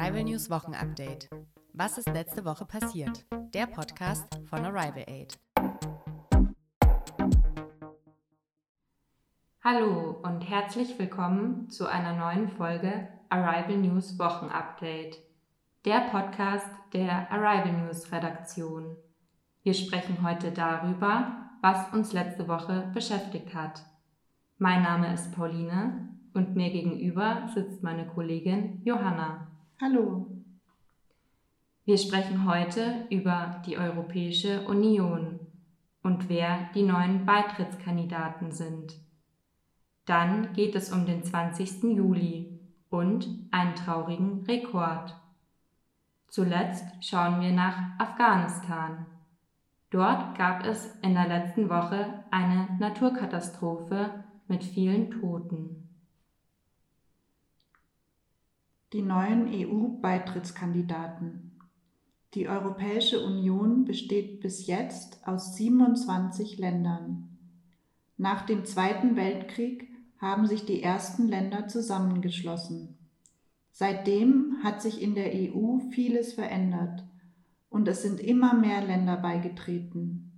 [0.00, 1.28] Arrival News Wochenupdate.
[1.74, 3.26] Was ist letzte Woche passiert?
[3.52, 5.38] Der Podcast von Arrival Aid.
[9.62, 15.18] Hallo und herzlich willkommen zu einer neuen Folge Arrival News Wochenupdate,
[15.84, 18.96] der Podcast der Arrival News Redaktion.
[19.64, 23.84] Wir sprechen heute darüber, was uns letzte Woche beschäftigt hat.
[24.56, 29.50] Mein Name ist Pauline und mir gegenüber sitzt meine Kollegin Johanna.
[29.82, 30.26] Hallo.
[31.86, 35.40] Wir sprechen heute über die Europäische Union
[36.02, 39.00] und wer die neuen Beitrittskandidaten sind.
[40.04, 41.84] Dann geht es um den 20.
[41.96, 45.16] Juli und einen traurigen Rekord.
[46.28, 49.06] Zuletzt schauen wir nach Afghanistan.
[49.88, 55.89] Dort gab es in der letzten Woche eine Naturkatastrophe mit vielen Toten.
[58.92, 61.52] Die neuen EU-Beitrittskandidaten.
[62.34, 67.38] Die Europäische Union besteht bis jetzt aus 27 Ländern.
[68.16, 69.86] Nach dem Zweiten Weltkrieg
[70.18, 72.98] haben sich die ersten Länder zusammengeschlossen.
[73.70, 77.04] Seitdem hat sich in der EU vieles verändert
[77.68, 80.32] und es sind immer mehr Länder beigetreten.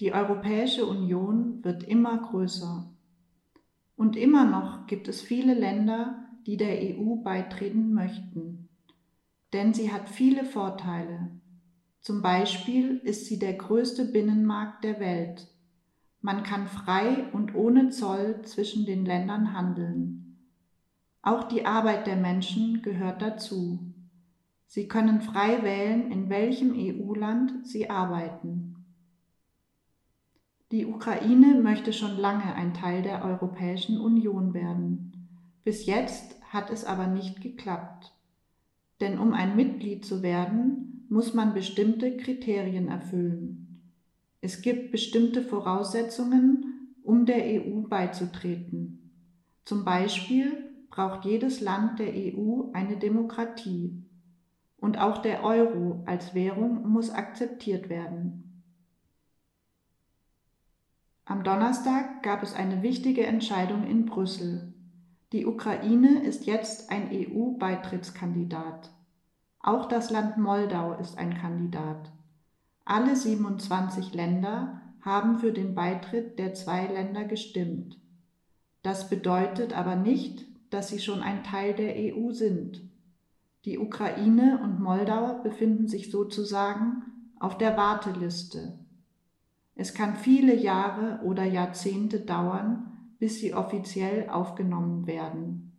[0.00, 2.90] Die Europäische Union wird immer größer.
[3.94, 8.68] Und immer noch gibt es viele Länder, die der EU beitreten möchten.
[9.52, 11.30] Denn sie hat viele Vorteile.
[12.00, 15.48] Zum Beispiel ist sie der größte Binnenmarkt der Welt.
[16.20, 20.38] Man kann frei und ohne Zoll zwischen den Ländern handeln.
[21.22, 23.92] Auch die Arbeit der Menschen gehört dazu.
[24.66, 28.84] Sie können frei wählen, in welchem EU-Land sie arbeiten.
[30.72, 35.12] Die Ukraine möchte schon lange ein Teil der Europäischen Union werden.
[35.64, 38.12] Bis jetzt hat es aber nicht geklappt.
[39.00, 43.92] Denn um ein Mitglied zu werden, muss man bestimmte Kriterien erfüllen.
[44.40, 49.12] Es gibt bestimmte Voraussetzungen, um der EU beizutreten.
[49.64, 54.02] Zum Beispiel braucht jedes Land der EU eine Demokratie.
[54.78, 58.62] Und auch der Euro als Währung muss akzeptiert werden.
[61.24, 64.75] Am Donnerstag gab es eine wichtige Entscheidung in Brüssel.
[65.36, 68.90] Die Ukraine ist jetzt ein EU-Beitrittskandidat.
[69.60, 72.10] Auch das Land Moldau ist ein Kandidat.
[72.86, 78.00] Alle 27 Länder haben für den Beitritt der zwei Länder gestimmt.
[78.80, 82.80] Das bedeutet aber nicht, dass sie schon ein Teil der EU sind.
[83.66, 87.02] Die Ukraine und Moldau befinden sich sozusagen
[87.38, 88.78] auf der Warteliste.
[89.74, 95.78] Es kann viele Jahre oder Jahrzehnte dauern, bis sie offiziell aufgenommen werden.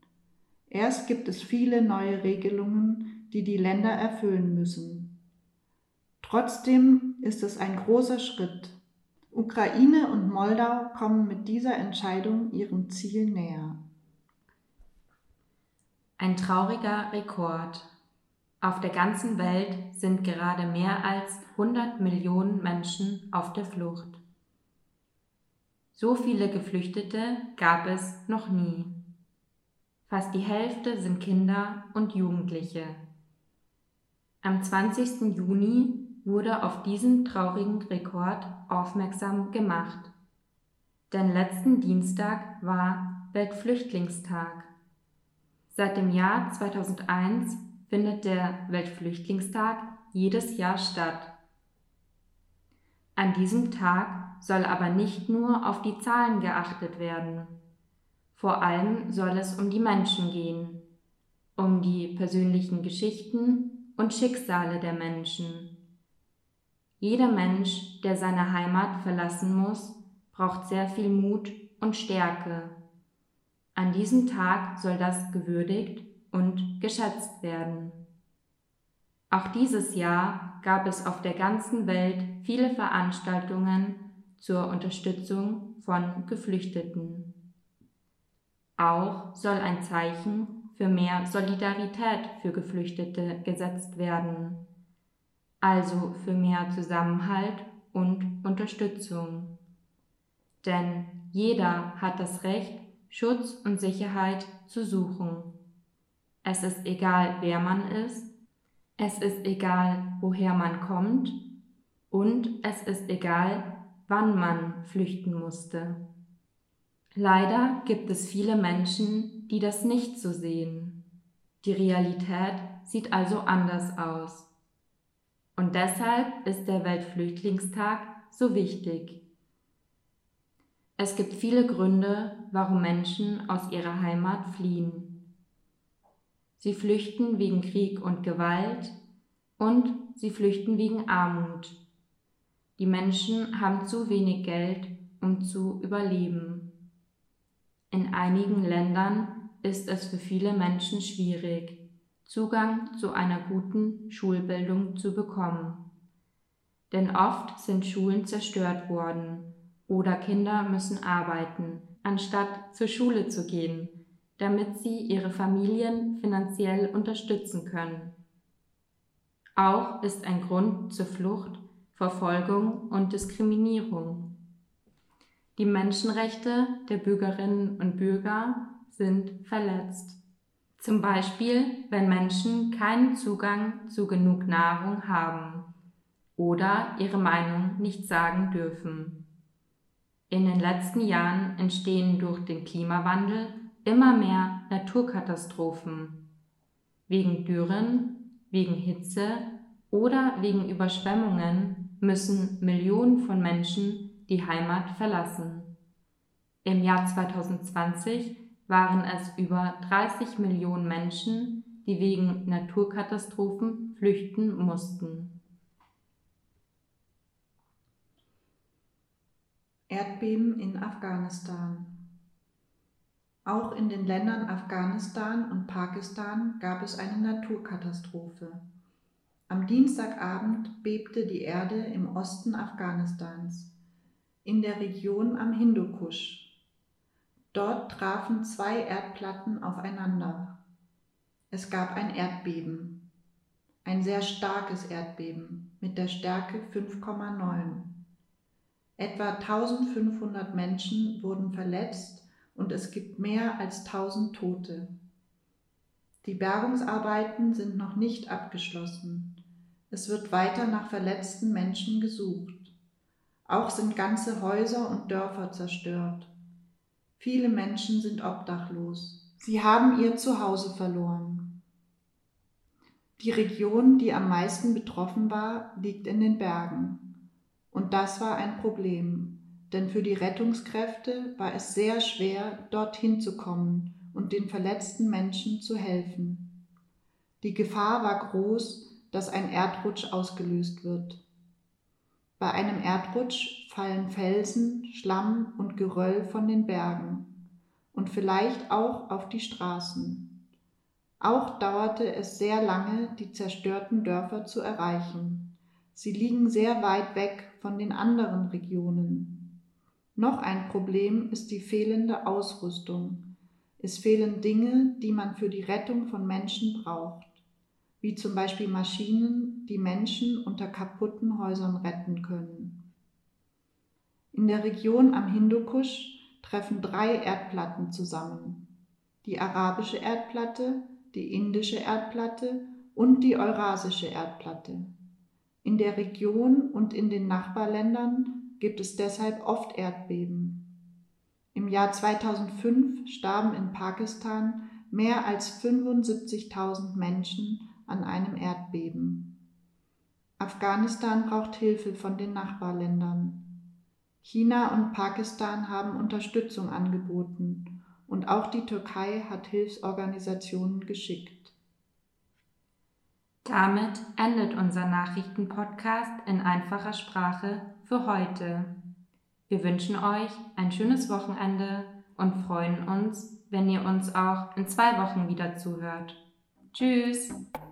[0.70, 5.20] Erst gibt es viele neue Regelungen, die die Länder erfüllen müssen.
[6.22, 8.70] Trotzdem ist es ein großer Schritt.
[9.32, 13.78] Ukraine und Moldau kommen mit dieser Entscheidung ihrem Ziel näher.
[16.18, 17.88] Ein trauriger Rekord.
[18.60, 24.17] Auf der ganzen Welt sind gerade mehr als 100 Millionen Menschen auf der Flucht.
[26.00, 28.86] So viele Geflüchtete gab es noch nie.
[30.10, 32.84] Fast die Hälfte sind Kinder und Jugendliche.
[34.44, 35.36] Am 20.
[35.36, 40.12] Juni wurde auf diesen traurigen Rekord aufmerksam gemacht.
[41.14, 44.66] Denn letzten Dienstag war Weltflüchtlingstag.
[45.76, 47.58] Seit dem Jahr 2001
[47.90, 49.80] findet der Weltflüchtlingstag
[50.14, 51.34] jedes Jahr statt.
[53.16, 57.48] An diesem Tag soll aber nicht nur auf die Zahlen geachtet werden.
[58.36, 60.82] Vor allem soll es um die Menschen gehen,
[61.56, 65.78] um die persönlichen Geschichten und Schicksale der Menschen.
[67.00, 69.96] Jeder Mensch, der seine Heimat verlassen muss,
[70.32, 72.70] braucht sehr viel Mut und Stärke.
[73.76, 77.92] An diesem Tag soll das gewürdigt und geschätzt werden.
[79.30, 83.96] Auch dieses Jahr gab es auf der ganzen Welt viele Veranstaltungen
[84.40, 87.34] zur Unterstützung von Geflüchteten.
[88.78, 94.68] Auch soll ein Zeichen für mehr Solidarität für Geflüchtete gesetzt werden,
[95.60, 99.58] also für mehr Zusammenhalt und Unterstützung.
[100.66, 102.80] Denn jeder hat das Recht,
[103.10, 105.54] Schutz und Sicherheit zu suchen.
[106.44, 108.34] Es ist egal, wer man ist,
[108.98, 111.32] es ist egal, woher man kommt
[112.10, 113.77] und es ist egal,
[114.08, 115.96] wann man flüchten musste.
[117.14, 121.04] Leider gibt es viele Menschen, die das nicht so sehen.
[121.66, 124.48] Die Realität sieht also anders aus.
[125.56, 128.00] Und deshalb ist der Weltflüchtlingstag
[128.30, 129.24] so wichtig.
[130.96, 135.36] Es gibt viele Gründe, warum Menschen aus ihrer Heimat fliehen.
[136.58, 138.92] Sie flüchten wegen Krieg und Gewalt
[139.58, 141.87] und sie flüchten wegen Armut.
[142.80, 144.88] Die Menschen haben zu wenig Geld,
[145.20, 146.92] um zu überleben.
[147.90, 151.80] In einigen Ländern ist es für viele Menschen schwierig,
[152.24, 155.90] Zugang zu einer guten Schulbildung zu bekommen.
[156.92, 159.54] Denn oft sind Schulen zerstört worden
[159.88, 163.90] oder Kinder müssen arbeiten, anstatt zur Schule zu gehen,
[164.38, 168.14] damit sie ihre Familien finanziell unterstützen können.
[169.56, 171.60] Auch ist ein Grund zur Flucht
[171.98, 174.36] Verfolgung und Diskriminierung.
[175.58, 180.22] Die Menschenrechte der Bürgerinnen und Bürger sind verletzt.
[180.78, 185.74] Zum Beispiel, wenn Menschen keinen Zugang zu genug Nahrung haben
[186.36, 189.26] oder ihre Meinung nicht sagen dürfen.
[190.30, 193.48] In den letzten Jahren entstehen durch den Klimawandel
[193.86, 196.30] immer mehr Naturkatastrophen.
[197.08, 199.30] Wegen Dürren, wegen Hitze
[199.90, 205.64] oder wegen Überschwemmungen müssen Millionen von Menschen die Heimat verlassen.
[206.64, 208.36] Im Jahr 2020
[208.68, 215.42] waren es über 30 Millionen Menschen, die wegen Naturkatastrophen flüchten mussten.
[219.88, 221.86] Erdbeben in Afghanistan.
[223.46, 228.62] Auch in den Ländern Afghanistan und Pakistan gab es eine Naturkatastrophe.
[229.50, 233.72] Am Dienstagabend bebte die Erde im Osten Afghanistans,
[234.44, 236.66] in der Region am Hindukusch.
[237.54, 240.58] Dort trafen zwei Erdplatten aufeinander.
[241.50, 243.10] Es gab ein Erdbeben,
[243.86, 247.84] ein sehr starkes Erdbeben mit der Stärke 5,9.
[248.98, 254.90] Etwa 1500 Menschen wurden verletzt und es gibt mehr als 1000 Tote.
[256.26, 259.27] Die Bergungsarbeiten sind noch nicht abgeschlossen.
[259.90, 262.74] Es wird weiter nach verletzten Menschen gesucht.
[263.46, 266.28] Auch sind ganze Häuser und Dörfer zerstört.
[267.18, 269.34] Viele Menschen sind obdachlos.
[269.38, 271.62] Sie haben ihr Zuhause verloren.
[273.22, 277.32] Die Region, die am meisten betroffen war, liegt in den Bergen.
[277.72, 279.40] Und das war ein Problem,
[279.74, 285.62] denn für die Rettungskräfte war es sehr schwer, dorthin zu kommen und den verletzten Menschen
[285.62, 286.68] zu helfen.
[287.44, 291.24] Die Gefahr war groß, dass ein Erdrutsch ausgelöst wird.
[292.40, 297.28] Bei einem Erdrutsch fallen Felsen, Schlamm und Geröll von den Bergen
[297.94, 300.28] und vielleicht auch auf die Straßen.
[301.20, 305.58] Auch dauerte es sehr lange, die zerstörten Dörfer zu erreichen.
[305.94, 309.64] Sie liegen sehr weit weg von den anderen Regionen.
[310.16, 313.36] Noch ein Problem ist die fehlende Ausrüstung.
[313.80, 317.27] Es fehlen Dinge, die man für die Rettung von Menschen braucht,
[318.02, 322.94] wie zum Beispiel Maschinen, die Menschen unter kaputten Häusern retten können.
[324.32, 328.68] In der Region am Hindukusch treffen drei Erdplatten zusammen.
[329.26, 330.84] Die arabische Erdplatte,
[331.16, 332.62] die indische Erdplatte
[332.94, 334.86] und die eurasische Erdplatte.
[335.64, 340.64] In der Region und in den Nachbarländern gibt es deshalb oft Erdbeben.
[341.54, 349.40] Im Jahr 2005 starben in Pakistan mehr als 75.000 Menschen an einem Erdbeben.
[350.38, 353.44] Afghanistan braucht Hilfe von den Nachbarländern.
[354.22, 361.54] China und Pakistan haben Unterstützung angeboten und auch die Türkei hat Hilfsorganisationen geschickt.
[363.46, 368.66] Damit endet unser Nachrichtenpodcast in einfacher Sprache für heute.
[369.48, 371.86] Wir wünschen euch ein schönes Wochenende
[372.18, 376.16] und freuen uns, wenn ihr uns auch in zwei Wochen wieder zuhört.
[376.74, 377.34] Tschüss.